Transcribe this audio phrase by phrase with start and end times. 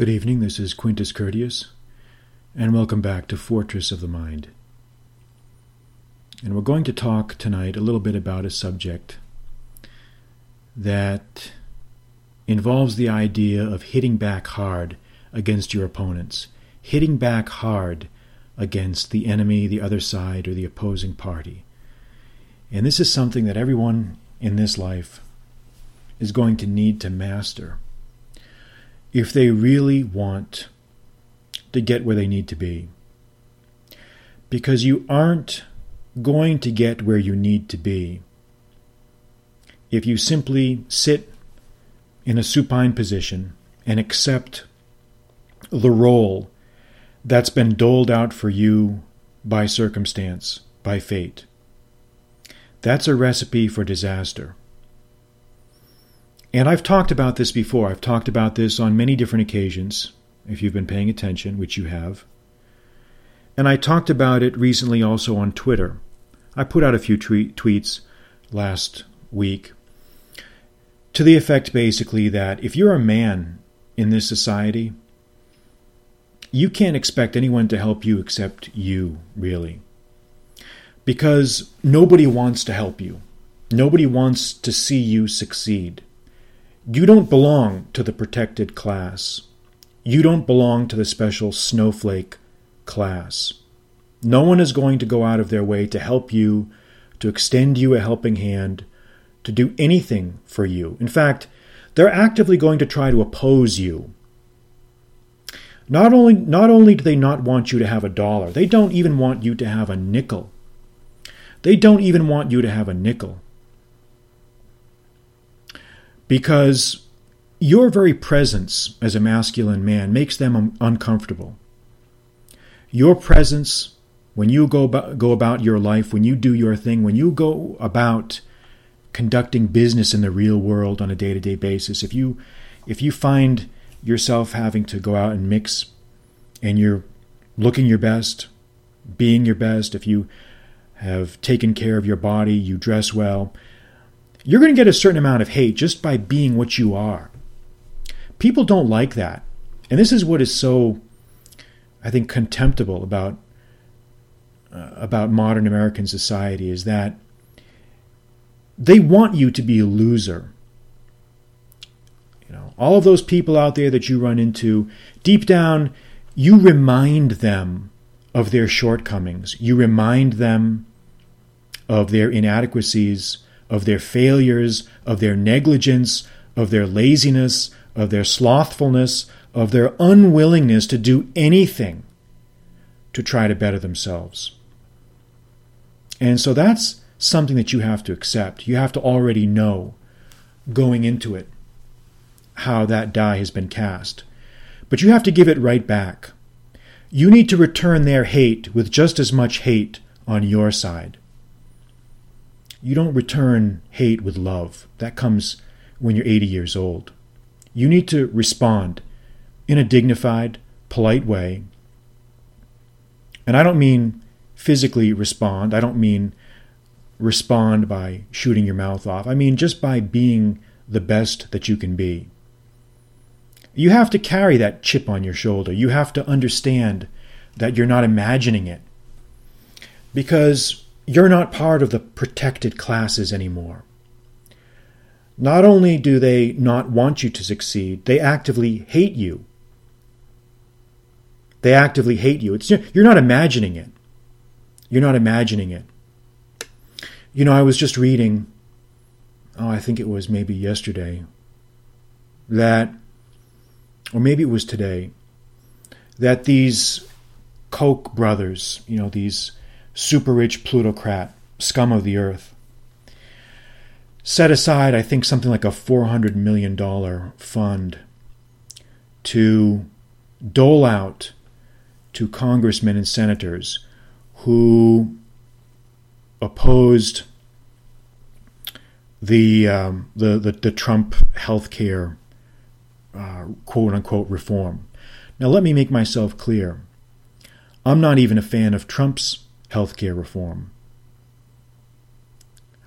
[0.00, 1.66] Good evening, this is Quintus Curtius,
[2.56, 4.48] and welcome back to Fortress of the Mind.
[6.42, 9.18] And we're going to talk tonight a little bit about a subject
[10.74, 11.52] that
[12.46, 14.96] involves the idea of hitting back hard
[15.34, 16.46] against your opponents,
[16.80, 18.08] hitting back hard
[18.56, 21.62] against the enemy, the other side, or the opposing party.
[22.72, 25.20] And this is something that everyone in this life
[26.18, 27.76] is going to need to master
[29.12, 30.68] if they really want
[31.72, 32.88] to get where they need to be.
[34.48, 35.64] Because you aren't
[36.20, 38.20] going to get where you need to be
[39.90, 41.32] if you simply sit
[42.24, 43.52] in a supine position
[43.86, 44.64] and accept
[45.70, 46.50] the role
[47.24, 49.02] that's been doled out for you
[49.44, 51.44] by circumstance, by fate.
[52.82, 54.54] That's a recipe for disaster.
[56.52, 57.88] And I've talked about this before.
[57.88, 60.12] I've talked about this on many different occasions,
[60.48, 62.24] if you've been paying attention, which you have.
[63.56, 65.98] And I talked about it recently also on Twitter.
[66.56, 68.00] I put out a few tweet- tweets
[68.50, 69.72] last week
[71.12, 73.58] to the effect basically that if you're a man
[73.96, 74.92] in this society,
[76.50, 79.80] you can't expect anyone to help you except you, really.
[81.04, 83.20] Because nobody wants to help you.
[83.70, 86.02] Nobody wants to see you succeed.
[86.88, 89.42] You don't belong to the protected class.
[90.02, 92.38] You don't belong to the special snowflake
[92.86, 93.52] class.
[94.22, 96.70] No one is going to go out of their way to help you,
[97.18, 98.86] to extend you a helping hand,
[99.44, 100.96] to do anything for you.
[101.00, 101.48] In fact,
[101.96, 104.14] they're actively going to try to oppose you.
[105.86, 108.92] Not only, not only do they not want you to have a dollar, they don't
[108.92, 110.50] even want you to have a nickel.
[111.60, 113.42] They don't even want you to have a nickel
[116.30, 117.08] because
[117.58, 121.58] your very presence as a masculine man makes them uncomfortable.
[122.92, 123.96] Your presence,
[124.36, 127.32] when you go about, go about your life, when you do your thing, when you
[127.32, 128.42] go about
[129.12, 132.38] conducting business in the real world on a day to day basis, if you
[132.86, 133.68] if you find
[134.00, 135.86] yourself having to go out and mix
[136.62, 137.02] and you're
[137.58, 138.46] looking your best,
[139.18, 140.28] being your best, if you
[140.98, 143.52] have taken care of your body, you dress well,
[144.44, 147.30] you're going to get a certain amount of hate just by being what you are.
[148.38, 149.44] People don't like that.
[149.90, 151.00] And this is what is so,
[152.02, 153.38] I think, contemptible about,
[154.72, 157.18] uh, about modern American society is that
[158.78, 160.52] they want you to be a loser.
[162.48, 164.90] You know, all of those people out there that you run into,
[165.22, 165.92] deep down,
[166.34, 167.90] you remind them
[168.34, 169.60] of their shortcomings.
[169.60, 170.86] You remind them
[171.88, 173.38] of their inadequacies
[173.70, 180.86] of their failures, of their negligence, of their laziness, of their slothfulness, of their unwillingness
[180.88, 182.02] to do anything
[183.12, 184.52] to try to better themselves.
[186.20, 188.68] And so that's something that you have to accept.
[188.68, 189.94] You have to already know
[190.72, 191.48] going into it
[192.54, 194.24] how that die has been cast.
[194.88, 196.30] But you have to give it right back.
[197.10, 201.16] You need to return their hate with just as much hate on your side.
[202.82, 204.86] You don't return hate with love.
[204.98, 205.60] That comes
[205.98, 207.12] when you're 80 years old.
[207.74, 209.02] You need to respond
[209.68, 210.58] in a dignified,
[210.88, 211.62] polite way.
[213.46, 214.22] And I don't mean
[214.54, 215.74] physically respond.
[215.74, 216.34] I don't mean
[217.18, 219.26] respond by shooting your mouth off.
[219.26, 220.58] I mean just by being
[220.88, 222.28] the best that you can be.
[223.74, 225.72] You have to carry that chip on your shoulder.
[225.72, 227.06] You have to understand
[227.56, 228.80] that you're not imagining it.
[230.12, 233.82] Because you're not part of the protected classes anymore.
[235.36, 239.44] Not only do they not want you to succeed, they actively hate you.
[241.62, 242.54] They actively hate you.
[242.54, 243.88] It's, you're not imagining it.
[244.88, 245.84] You're not imagining it.
[247.32, 248.46] You know, I was just reading,
[249.58, 251.24] oh, I think it was maybe yesterday,
[252.48, 252.92] that,
[254.14, 255.10] or maybe it was today,
[256.20, 257.04] that these
[257.72, 259.52] Koch brothers, you know, these
[260.00, 262.54] super rich plutocrat, scum of the earth,
[264.22, 266.74] set aside, I think, something like a $400 million
[267.36, 267.98] fund
[269.24, 269.84] to
[270.52, 271.32] dole out
[272.14, 273.84] to congressmen and senators
[274.36, 275.16] who
[276.40, 277.24] opposed
[279.20, 282.16] the um, the, the, the Trump healthcare
[283.14, 284.88] uh, quote unquote reform.
[285.38, 286.80] Now, let me make myself clear.
[287.84, 290.70] I'm not even a fan of Trump's healthcare reform.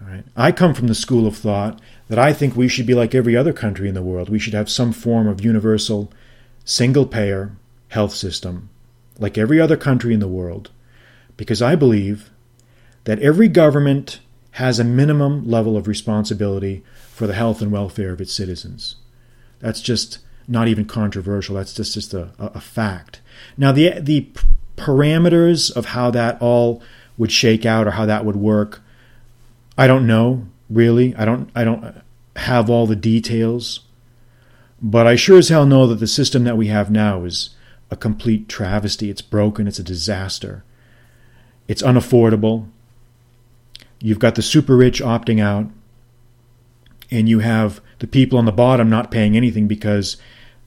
[0.01, 0.25] All right.
[0.35, 3.35] I come from the school of thought that I think we should be like every
[3.35, 4.29] other country in the world.
[4.29, 6.11] We should have some form of universal
[6.65, 7.55] single payer
[7.89, 8.69] health system
[9.19, 10.71] like every other country in the world
[11.37, 12.29] because I believe
[13.03, 14.19] that every government
[14.51, 18.95] has a minimum level of responsibility for the health and welfare of its citizens.
[19.59, 21.55] That's just not even controversial.
[21.55, 23.21] That's just, just a, a fact.
[23.57, 24.29] Now, the, the
[24.75, 26.81] parameters of how that all
[27.17, 28.81] would shake out or how that would work,
[29.77, 31.15] I don't know really.
[31.15, 32.01] I don't, I don't
[32.35, 33.81] have all the details.
[34.81, 37.51] But I sure as hell know that the system that we have now is
[37.89, 39.09] a complete travesty.
[39.09, 39.67] It's broken.
[39.67, 40.63] It's a disaster.
[41.67, 42.67] It's unaffordable.
[43.99, 45.67] You've got the super rich opting out,
[47.09, 50.17] and you have the people on the bottom not paying anything because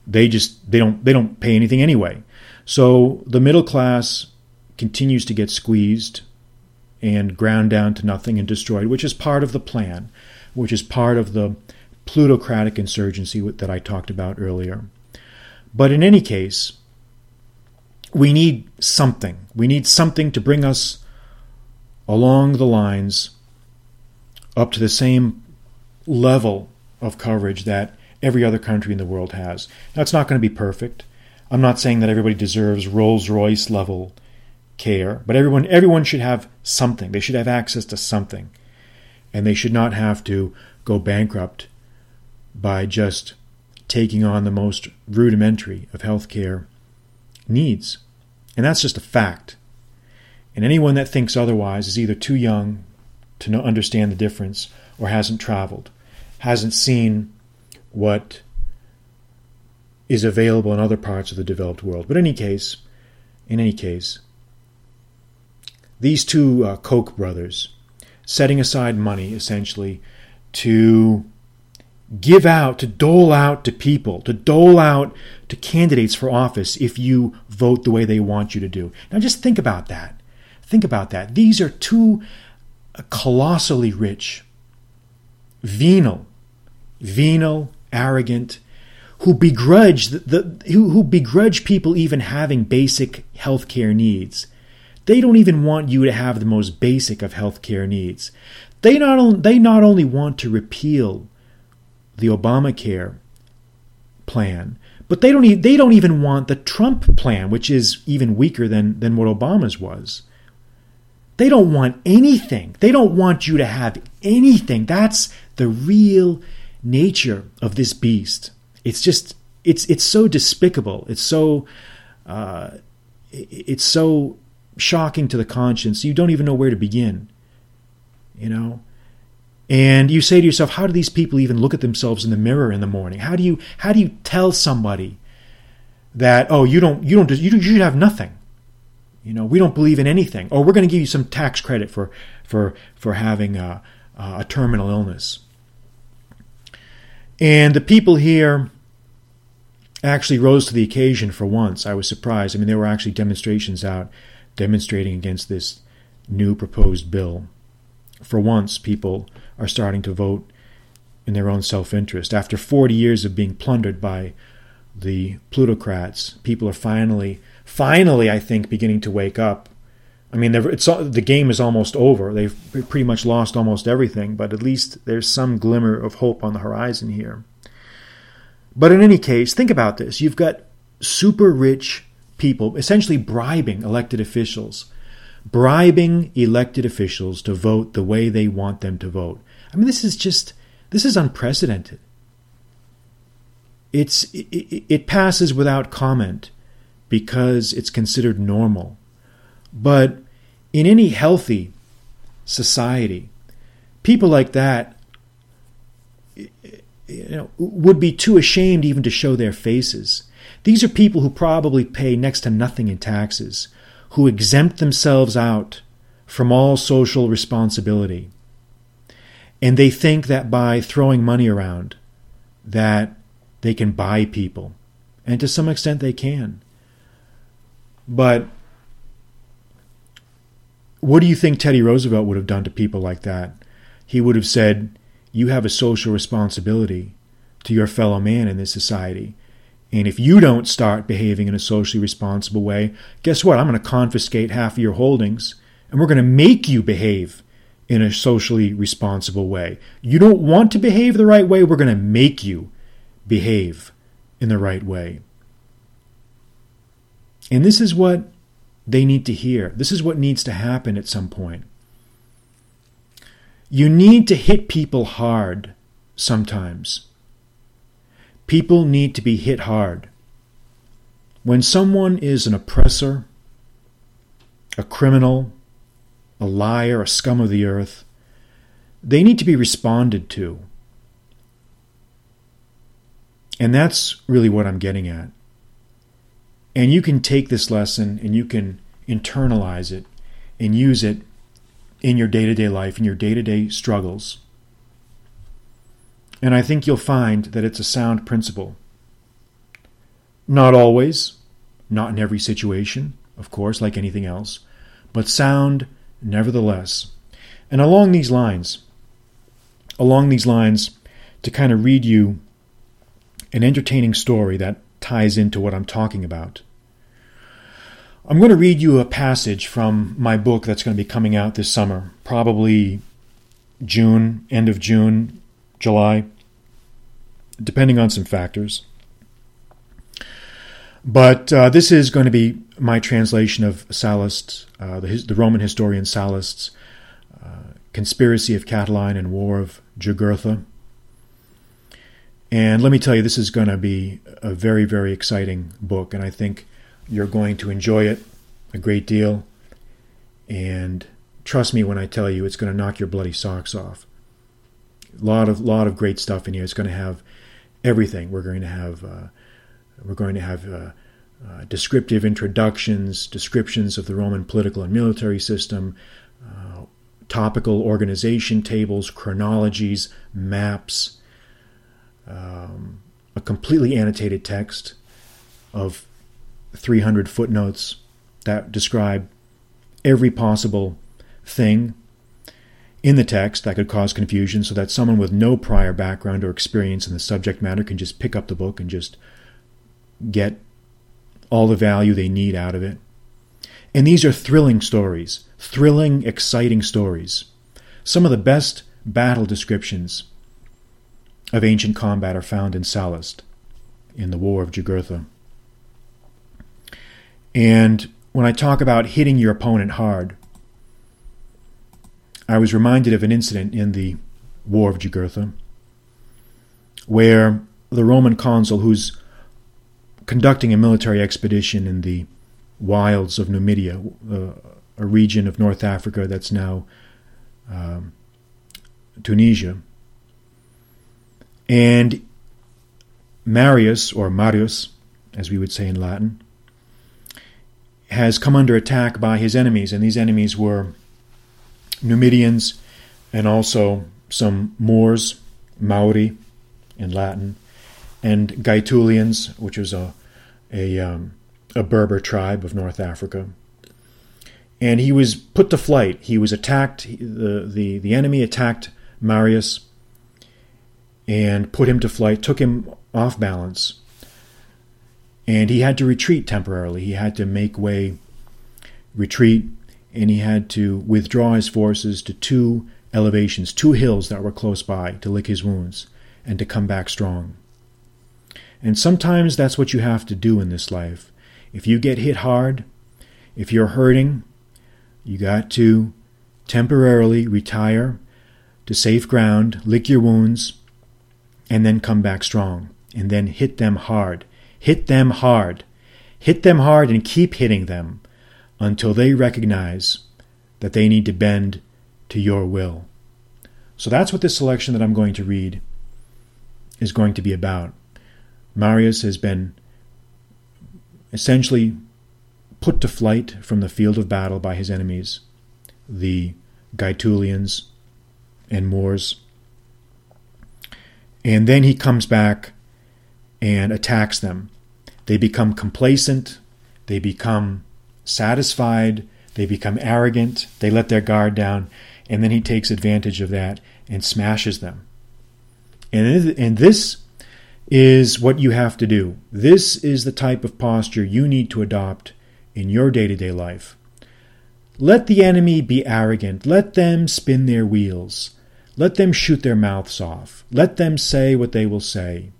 [0.07, 2.23] they just they don't they don't pay anything anyway.
[2.67, 4.27] So the middle class
[4.77, 6.21] continues to get squeezed
[7.01, 10.11] and ground down to nothing and destroyed, which is part of the plan,
[10.53, 11.55] which is part of the
[12.05, 14.83] plutocratic insurgency that I talked about earlier.
[15.73, 16.73] But in any case,
[18.13, 19.47] we need something.
[19.55, 20.99] We need something to bring us
[22.05, 23.29] along the lines
[24.57, 25.41] up to the same
[26.05, 26.69] level
[26.99, 29.69] of coverage that every other country in the world has.
[29.95, 31.05] Now, it's not going to be perfect.
[31.49, 34.13] I'm not saying that everybody deserves Rolls Royce level
[34.77, 37.11] care, but everyone everyone should have something.
[37.11, 38.49] They should have access to something,
[39.33, 40.53] and they should not have to
[40.85, 41.67] go bankrupt
[42.53, 43.33] by just
[43.87, 46.65] taking on the most rudimentary of healthcare
[47.47, 47.99] needs.
[48.55, 49.55] And that's just a fact.
[50.55, 52.83] And anyone that thinks otherwise is either too young
[53.39, 55.91] to understand the difference or hasn't traveled,
[56.39, 57.31] hasn't seen
[57.91, 58.41] what
[60.09, 62.07] is available in other parts of the developed world.
[62.07, 62.77] But in any case,
[63.47, 64.19] in any case,
[65.99, 67.69] these two uh, Koch brothers,
[68.25, 70.01] setting aside money essentially
[70.53, 71.25] to
[72.21, 75.15] give out, to dole out to people, to dole out
[75.49, 78.91] to candidates for office if you vote the way they want you to do.
[79.11, 80.19] Now just think about that.
[80.61, 81.35] Think about that.
[81.35, 82.21] These are two
[83.09, 84.43] colossally rich,
[85.63, 86.25] venal,
[86.99, 88.59] venal, arrogant,
[89.19, 94.47] who begrudge the, the who, who begrudge people even having basic health care needs.
[95.05, 98.31] They don't even want you to have the most basic of health care needs.
[98.81, 101.27] They not, on, they not only want to repeal
[102.17, 103.15] the Obamacare
[104.25, 104.77] plan,
[105.07, 108.67] but they don't e- they don't even want the Trump plan, which is even weaker
[108.67, 110.23] than than what Obama's was.
[111.37, 112.75] They don't want anything.
[112.79, 114.85] They don't want you to have anything.
[114.85, 116.41] That's the real
[116.83, 118.51] nature of this beast.
[118.87, 119.35] It's just
[119.65, 121.05] it's it's so despicable.
[121.09, 121.65] It's so
[122.25, 122.77] uh,
[123.31, 124.37] it's so
[124.77, 126.05] shocking to the conscience.
[126.05, 127.29] You don't even know where to begin.
[128.39, 128.79] You know,
[129.69, 132.37] and you say to yourself, how do these people even look at themselves in the
[132.37, 133.19] mirror in the morning?
[133.19, 135.17] How do you how do you tell somebody
[136.15, 138.37] that oh you don't you don't you, you should have nothing?
[139.21, 141.59] You know we don't believe in anything, or we're going to give you some tax
[141.59, 142.09] credit for
[142.45, 143.83] for for having a,
[144.15, 145.39] a terminal illness.
[147.39, 148.71] And the people here
[150.07, 151.85] actually rose to the occasion for once.
[151.85, 152.55] I was surprised.
[152.55, 154.09] I mean, there were actually demonstrations out
[154.55, 155.81] demonstrating against this
[156.27, 157.47] new proposed bill.
[158.23, 160.49] For once, people are starting to vote
[161.25, 162.33] in their own self interest.
[162.33, 164.33] After 40 years of being plundered by
[164.95, 169.69] the plutocrats, people are finally, finally, I think, beginning to wake up.
[170.33, 172.33] I mean, it's, the game is almost over.
[172.33, 176.53] They've pretty much lost almost everything, but at least there's some glimmer of hope on
[176.53, 177.43] the horizon here.
[178.77, 180.21] But in any case, think about this.
[180.21, 180.61] You've got
[181.01, 182.05] super rich
[182.37, 184.85] people essentially bribing elected officials,
[185.43, 189.41] bribing elected officials to vote the way they want them to vote.
[189.73, 190.53] I mean, this is just
[190.91, 191.99] this is unprecedented.
[193.91, 196.51] It's it, it passes without comment
[197.09, 198.97] because it's considered normal.
[199.73, 200.19] But
[200.71, 201.73] in any healthy
[202.45, 203.29] society,
[204.03, 204.96] people like that
[207.07, 210.23] you know, would be too ashamed even to show their faces.
[210.63, 213.69] These are people who probably pay next to nothing in taxes,
[214.11, 215.81] who exempt themselves out
[216.25, 218.29] from all social responsibility.
[219.61, 221.95] And they think that by throwing money around,
[222.63, 223.15] that
[223.61, 224.73] they can buy people.
[225.25, 226.61] And to some extent they can.
[228.07, 228.47] But
[230.99, 233.53] what do you think Teddy Roosevelt would have done to people like that?
[234.05, 234.96] He would have said,
[235.37, 237.13] You have a social responsibility
[237.63, 239.35] to your fellow man in this society.
[239.91, 243.59] And if you don't start behaving in a socially responsible way, guess what?
[243.59, 245.53] I'm going to confiscate half of your holdings
[245.91, 247.43] and we're going to make you behave
[247.87, 249.77] in a socially responsible way.
[250.01, 252.71] You don't want to behave the right way, we're going to make you
[253.27, 253.91] behave
[254.39, 255.19] in the right way.
[257.51, 258.23] And this is what
[258.87, 259.71] they need to hear.
[259.75, 261.65] This is what needs to happen at some point.
[263.69, 265.73] You need to hit people hard
[266.15, 267.07] sometimes.
[268.47, 270.09] People need to be hit hard.
[271.43, 273.25] When someone is an oppressor,
[274.77, 275.51] a criminal,
[276.39, 278.05] a liar, a scum of the earth,
[279.03, 280.59] they need to be responded to.
[283.59, 285.29] And that's really what I'm getting at.
[286.75, 290.05] And you can take this lesson and you can internalize it
[290.59, 291.21] and use it
[292.01, 294.39] in your day to day life, in your day to day struggles.
[296.41, 298.75] And I think you'll find that it's a sound principle.
[300.47, 301.33] Not always,
[301.89, 304.59] not in every situation, of course, like anything else,
[305.13, 305.87] but sound
[306.21, 307.11] nevertheless.
[307.71, 308.79] And along these lines,
[309.99, 310.91] along these lines,
[311.41, 312.39] to kind of read you
[313.53, 316.61] an entertaining story that ties into what I'm talking about.
[318.29, 321.33] I'm going to read you a passage from my book that's going to be coming
[321.33, 322.99] out this summer, probably
[323.85, 325.41] June, end of June,
[325.79, 326.25] July,
[327.63, 328.83] depending on some factors.
[331.05, 335.61] But uh, this is going to be my translation of Sallust, uh, the, the, Roman
[335.61, 336.71] historian Sallust's
[337.41, 340.65] uh, Conspiracy of Catiline and War of Jugurtha.
[342.51, 346.13] And let me tell you, this is going to be a very, very exciting book,
[346.13, 346.65] and I think
[347.09, 348.23] you're going to enjoy it
[348.73, 349.45] a great deal.
[350.49, 351.05] And
[351.43, 354.05] trust me when I tell you, it's going to knock your bloody socks off.
[355.19, 356.63] A lot of lot of great stuff in here.
[356.63, 357.23] It's going to have
[357.83, 358.31] everything.
[358.31, 359.27] We're going to have uh,
[360.03, 360.91] we're going to have uh,
[361.45, 365.95] uh, descriptive introductions, descriptions of the Roman political and military system,
[366.45, 366.81] uh,
[367.29, 371.17] topical organization tables, chronologies, maps,
[372.27, 373.01] um,
[373.35, 374.93] a completely annotated text
[375.73, 376.06] of
[376.75, 377.97] 300 footnotes
[378.45, 379.29] that describe
[380.05, 380.97] every possible
[381.45, 381.93] thing
[383.03, 386.49] in the text that could cause confusion so that someone with no prior background or
[386.49, 389.17] experience in the subject matter can just pick up the book and just
[390.31, 390.59] get
[391.49, 392.97] all the value they need out of it.
[393.93, 397.45] And these are thrilling stories, thrilling, exciting stories.
[398.03, 400.23] Some of the best battle descriptions
[401.53, 403.41] of ancient combat are found in Sallust,
[404.15, 405.25] in the War of Jugurtha.
[407.57, 410.37] And when I talk about hitting your opponent hard,
[412.47, 414.17] I was reminded of an incident in the
[414.63, 415.53] War of Jugurtha
[417.07, 417.59] where
[417.89, 419.19] the Roman consul, who's
[420.27, 422.27] conducting a military expedition in the
[422.79, 424.51] wilds of Numidia, uh,
[424.95, 426.85] a region of North Africa that's now
[427.71, 428.13] um,
[429.23, 429.77] Tunisia,
[431.67, 432.23] and
[433.45, 434.89] Marius, or Marius,
[435.33, 436.39] as we would say in Latin,
[438.09, 440.87] has come under attack by his enemies, and these enemies were
[442.01, 442.79] Numidians
[443.33, 445.39] and also some Moors,
[445.79, 446.37] Mauri
[446.97, 447.55] in Latin,
[448.23, 450.13] and Gaetulians, which was a
[450.71, 451.33] a, um,
[451.75, 453.47] a Berber tribe of North Africa.
[454.79, 456.19] And he was put to flight.
[456.21, 457.07] He was attacked.
[457.07, 459.79] The, the, the enemy attacked Marius
[461.27, 463.99] and put him to flight, took him off balance.
[465.47, 467.05] And he had to retreat temporarily.
[467.05, 468.17] He had to make way,
[469.15, 469.65] retreat,
[470.13, 474.83] and he had to withdraw his forces to two elevations, two hills that were close
[474.83, 476.07] by to lick his wounds
[476.45, 477.55] and to come back strong.
[478.81, 481.31] And sometimes that's what you have to do in this life.
[481.73, 482.83] If you get hit hard,
[483.55, 484.43] if you're hurting,
[485.23, 486.13] you got to
[486.67, 488.19] temporarily retire
[488.85, 490.73] to safe ground, lick your wounds,
[491.69, 492.89] and then come back strong.
[493.15, 494.45] And then hit them hard.
[494.87, 495.83] Hit them hard.
[496.39, 498.21] Hit them hard and keep hitting them
[498.79, 500.19] until they recognize
[500.79, 501.81] that they need to bend
[502.29, 503.03] to your will.
[503.97, 505.81] So that's what this selection that I'm going to read
[507.01, 507.93] is going to be about.
[508.75, 509.75] Marius has been
[511.33, 511.97] essentially
[512.79, 515.41] put to flight from the field of battle by his enemies,
[516.07, 516.53] the
[516.95, 517.87] Gaetulians
[518.71, 519.41] and Moors.
[521.43, 522.71] And then he comes back
[523.61, 524.69] and attacks them.
[525.27, 526.57] They become complacent,
[527.05, 527.83] they become
[528.25, 531.89] satisfied, they become arrogant, they let their guard down,
[532.29, 533.79] and then he takes advantage of that
[534.09, 535.05] and smashes them.
[536.11, 537.17] And, and this
[537.89, 539.37] is what you have to do.
[539.51, 542.33] This is the type of posture you need to adopt
[542.75, 543.97] in your day to day life.
[544.99, 546.65] Let the enemy be arrogant.
[546.65, 548.51] Let them spin their wheels.
[548.95, 550.63] Let them shoot their mouths off.
[550.71, 552.51] Let them say what they will say.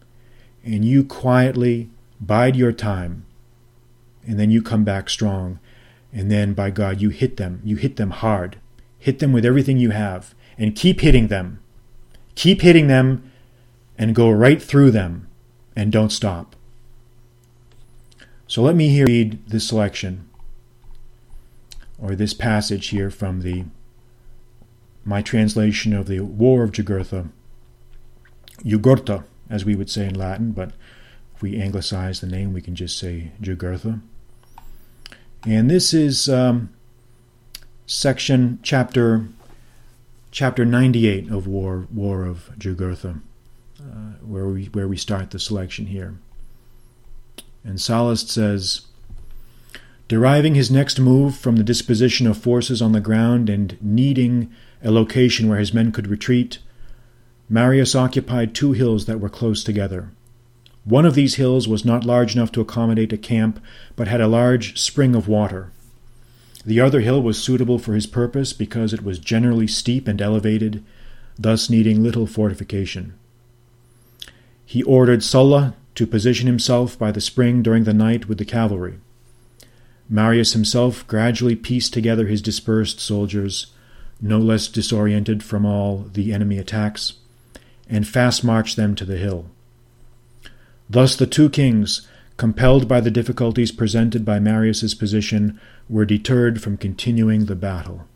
[0.63, 3.25] And you quietly bide your time
[4.27, 5.59] and then you come back strong.
[6.13, 7.61] And then, by God, you hit them.
[7.63, 8.57] You hit them hard.
[8.99, 10.35] Hit them with everything you have.
[10.57, 11.59] And keep hitting them.
[12.35, 13.31] Keep hitting them
[13.97, 15.27] and go right through them.
[15.75, 16.55] And don't stop.
[18.47, 20.27] So let me here read this selection
[21.97, 23.65] or this passage here from the
[25.03, 27.29] my translation of the War of Jugurtha,
[28.65, 30.71] Jugurtha, as we would say in Latin, but
[31.37, 34.01] if we anglicize the name, we can just say Jugurtha.
[35.45, 36.71] And this is um,
[37.85, 39.27] section chapter
[40.31, 43.21] chapter 98 of War War of Jugurtha,
[43.79, 46.17] uh, where we where we start the selection here.
[47.63, 48.87] And Sallust says,
[50.07, 54.51] deriving his next move from the disposition of forces on the ground and needing
[54.83, 56.57] a location where his men could retreat,
[57.47, 60.09] Marius occupied two hills that were close together.
[60.87, 63.61] One of these hills was not large enough to accommodate a camp,
[63.97, 65.69] but had a large spring of water.
[66.65, 70.81] The other hill was suitable for his purpose because it was generally steep and elevated,
[71.37, 73.15] thus needing little fortification.
[74.65, 78.93] He ordered Sulla to position himself by the spring during the night with the cavalry.
[80.09, 83.73] Marius himself gradually pieced together his dispersed soldiers,
[84.21, 87.15] no less disoriented from all the enemy attacks,
[87.89, 89.47] and fast marched them to the hill.
[90.89, 96.77] Thus the two kings, compelled by the difficulties presented by Marius's position, were deterred from
[96.77, 98.07] continuing the battle.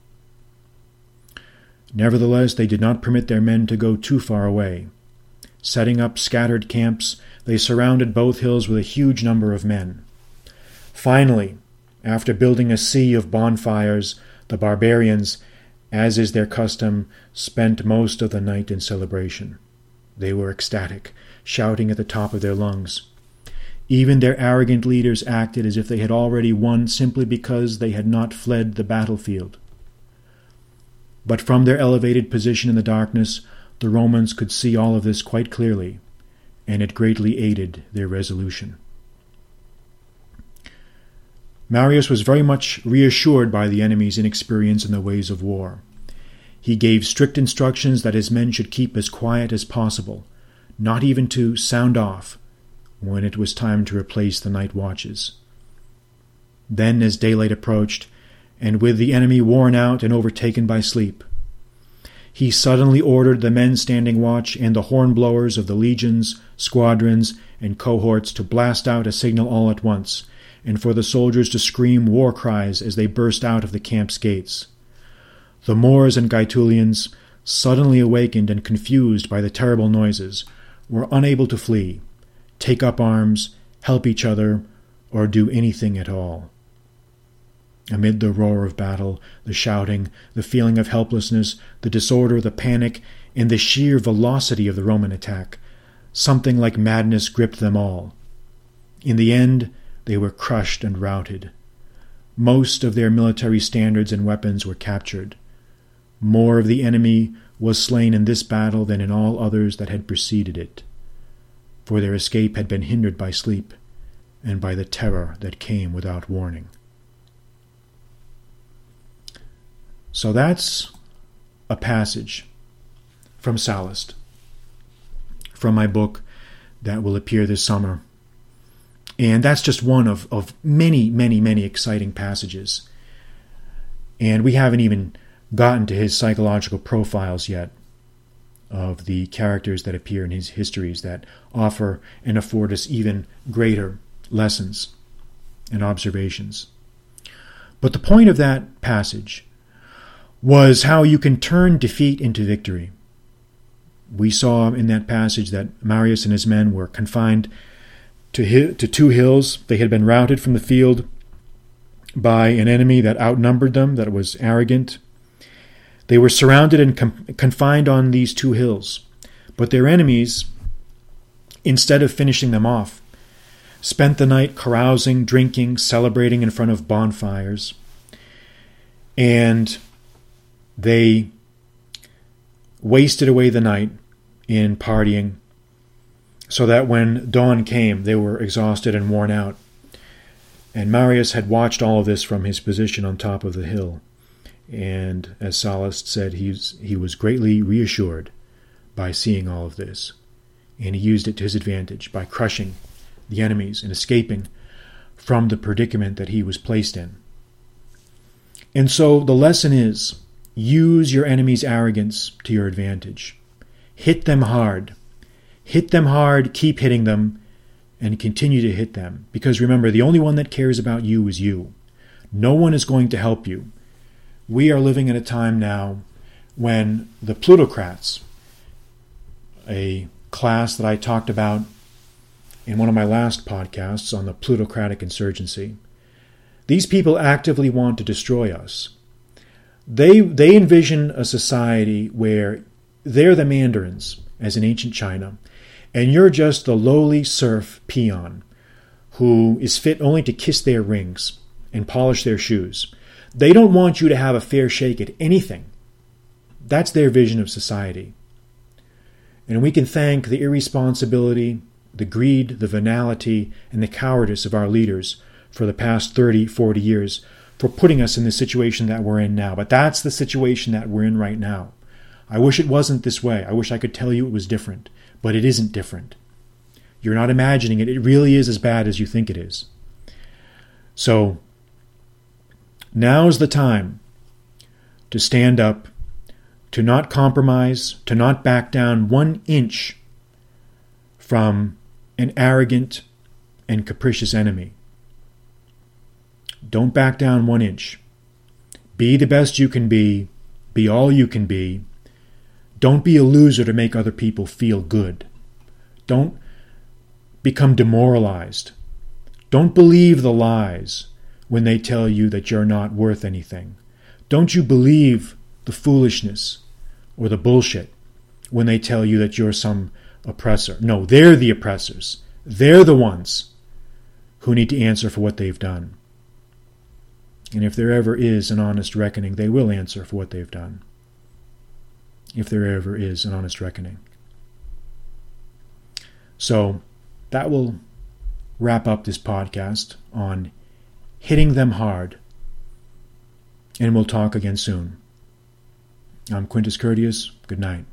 [1.94, 4.88] Nevertheless, they did not permit their men to go too far away.
[5.62, 10.04] Setting up scattered camps, they surrounded both hills with a huge number of men.
[10.94, 11.58] Finally,
[12.04, 15.38] after building a sea of bonfires, the barbarians,
[15.92, 19.60] as is their custom, spent most of the night in celebration.
[20.22, 21.14] They were ecstatic,
[21.44, 23.02] shouting at the top of their lungs.
[23.90, 28.06] Even their arrogant leaders acted as if they had already won simply because they had
[28.06, 29.58] not fled the battlefield.
[31.26, 33.42] But from their elevated position in the darkness,
[33.80, 36.00] the Romans could see all of this quite clearly,
[36.68, 38.78] and it greatly aided their resolution.
[41.68, 45.82] Marius was very much reassured by the enemy's inexperience in the ways of war.
[46.62, 50.26] He gave strict instructions that his men should keep as quiet as possible,
[50.78, 52.38] not even to sound off
[53.00, 55.34] when it was time to replace the night watches.
[56.70, 58.08] Then, as daylight approached,
[58.62, 61.24] and with the enemy worn out and overtaken by sleep,
[62.32, 67.78] he suddenly ordered the men standing watch and the hornblowers of the legions, squadrons, and
[67.78, 70.24] cohorts to blast out a signal all at once,
[70.64, 74.18] and for the soldiers to scream war cries as they burst out of the camp's
[74.18, 74.68] gates.
[75.66, 77.10] The Moors and Gaetulians,
[77.44, 80.44] suddenly awakened and confused by the terrible noises,
[80.90, 82.02] were unable to flee,
[82.58, 84.64] take up arms, help each other,
[85.12, 86.50] or do anything at all.
[87.92, 93.02] Amid the roar of battle, the shouting, the feeling of helplessness, the disorder, the panic,
[93.36, 95.60] and the sheer velocity of the Roman attack,
[96.12, 98.16] something like madness gripped them all.
[99.04, 99.72] In the end,
[100.06, 101.52] they were crushed and routed.
[102.36, 105.36] Most of their military standards and weapons were captured.
[106.22, 110.08] More of the enemy was slain in this battle than in all others that had
[110.08, 110.84] preceded it,
[111.86, 113.74] for their escape had been hindered by sleep
[114.44, 116.70] and by the terror that came without warning.
[120.12, 120.92] So that's
[121.70, 122.46] a passage
[123.38, 124.14] from Sallust,
[125.54, 126.22] from my book
[126.82, 128.02] that will appear this summer
[129.22, 132.90] and that's just one of, of many, many, many exciting passages.
[134.20, 135.16] And we haven't even
[135.54, 137.72] gotten to his psychological profiles yet
[138.70, 144.00] of the characters that appear in his histories that offer and afford us even greater
[144.30, 144.96] lessons
[145.72, 146.68] and observations.
[147.82, 149.46] But the point of that passage
[150.42, 152.92] was how you can turn defeat into victory.
[154.16, 157.50] We saw in that passage that Marius and his men were confined
[158.34, 159.60] to, to two hills.
[159.68, 161.08] They had been routed from the field
[162.16, 164.98] by an enemy that outnumbered them, that was arrogant.
[166.12, 169.06] They were surrounded and com- confined on these two hills.
[169.56, 170.44] But their enemies,
[171.64, 173.02] instead of finishing them off,
[173.80, 177.76] spent the night carousing, drinking, celebrating in front of bonfires.
[179.18, 179.78] And
[180.78, 181.30] they
[182.82, 183.92] wasted away the night
[184.50, 185.36] in partying
[186.50, 189.56] so that when dawn came, they were exhausted and worn out.
[190.76, 194.02] And Marius had watched all of this from his position on top of the hill.
[194.72, 198.32] And as Sallust said, he was, he was greatly reassured
[198.96, 200.14] by seeing all of this.
[200.80, 202.76] And he used it to his advantage by crushing
[203.30, 204.48] the enemies and escaping
[205.16, 207.16] from the predicament that he was placed in.
[208.74, 210.22] And so the lesson is
[210.56, 213.38] use your enemy's arrogance to your advantage.
[213.94, 214.96] Hit them hard.
[215.64, 217.40] Hit them hard, keep hitting them,
[218.00, 219.28] and continue to hit them.
[219.32, 221.74] Because remember, the only one that cares about you is you.
[222.32, 223.72] No one is going to help you.
[224.52, 226.02] We are living in a time now
[226.58, 228.20] when the plutocrats,
[229.66, 231.62] a class that I talked about
[232.68, 235.78] in one of my last podcasts on the plutocratic insurgency,
[236.68, 238.90] these people actively want to destroy us.
[239.88, 242.62] They, they envision a society where
[243.06, 245.38] they're the mandarins, as in ancient China,
[245.94, 248.44] and you're just the lowly serf peon
[249.12, 251.40] who is fit only to kiss their rings
[251.72, 252.94] and polish their shoes.
[253.34, 255.66] They don't want you to have a fair shake at anything.
[256.66, 258.14] That's their vision of society.
[259.48, 261.62] And we can thank the irresponsibility,
[261.94, 266.80] the greed, the venality, and the cowardice of our leaders for the past 30, 40
[266.80, 267.26] years
[267.60, 269.56] for putting us in the situation that we're in now.
[269.56, 271.74] But that's the situation that we're in right now.
[272.30, 273.46] I wish it wasn't this way.
[273.46, 274.90] I wish I could tell you it was different,
[275.22, 276.16] but it isn't different.
[277.02, 277.90] You're not imagining it.
[277.90, 279.66] It really is as bad as you think it is.
[280.96, 281.40] So,
[282.94, 284.00] now's the time
[285.10, 285.88] to stand up,
[286.72, 289.98] to not compromise, to not back down one inch
[291.18, 291.78] from
[292.18, 293.02] an arrogant
[293.68, 294.74] and capricious enemy.
[296.68, 298.00] Don't back down one inch.
[298.98, 300.28] Be the best you can be.
[300.74, 301.82] Be all you can be.
[302.80, 305.26] Don't be a loser to make other people feel good.
[306.08, 306.38] Don't
[307.44, 308.72] become demoralized.
[309.50, 311.08] Don't believe the lies
[311.52, 313.76] when they tell you that you're not worth anything.
[314.30, 315.36] Don't you believe
[315.66, 316.60] the foolishness
[317.18, 317.94] or the bullshit
[318.52, 319.92] when they tell you that you're some
[320.24, 320.78] oppressor.
[320.80, 322.22] No, they're the oppressors.
[322.46, 323.50] They're the ones
[324.40, 325.98] who need to answer for what they've done.
[327.54, 330.82] And if there ever is an honest reckoning, they will answer for what they've done.
[332.34, 334.00] If there ever is an honest reckoning.
[336.38, 336.82] So
[337.32, 337.76] that will
[338.58, 340.54] wrap up this podcast on
[341.22, 342.18] hitting them hard.
[343.80, 344.98] And we'll talk again soon.
[346.34, 347.32] I'm Quintus Curtius.
[347.48, 347.86] Good night.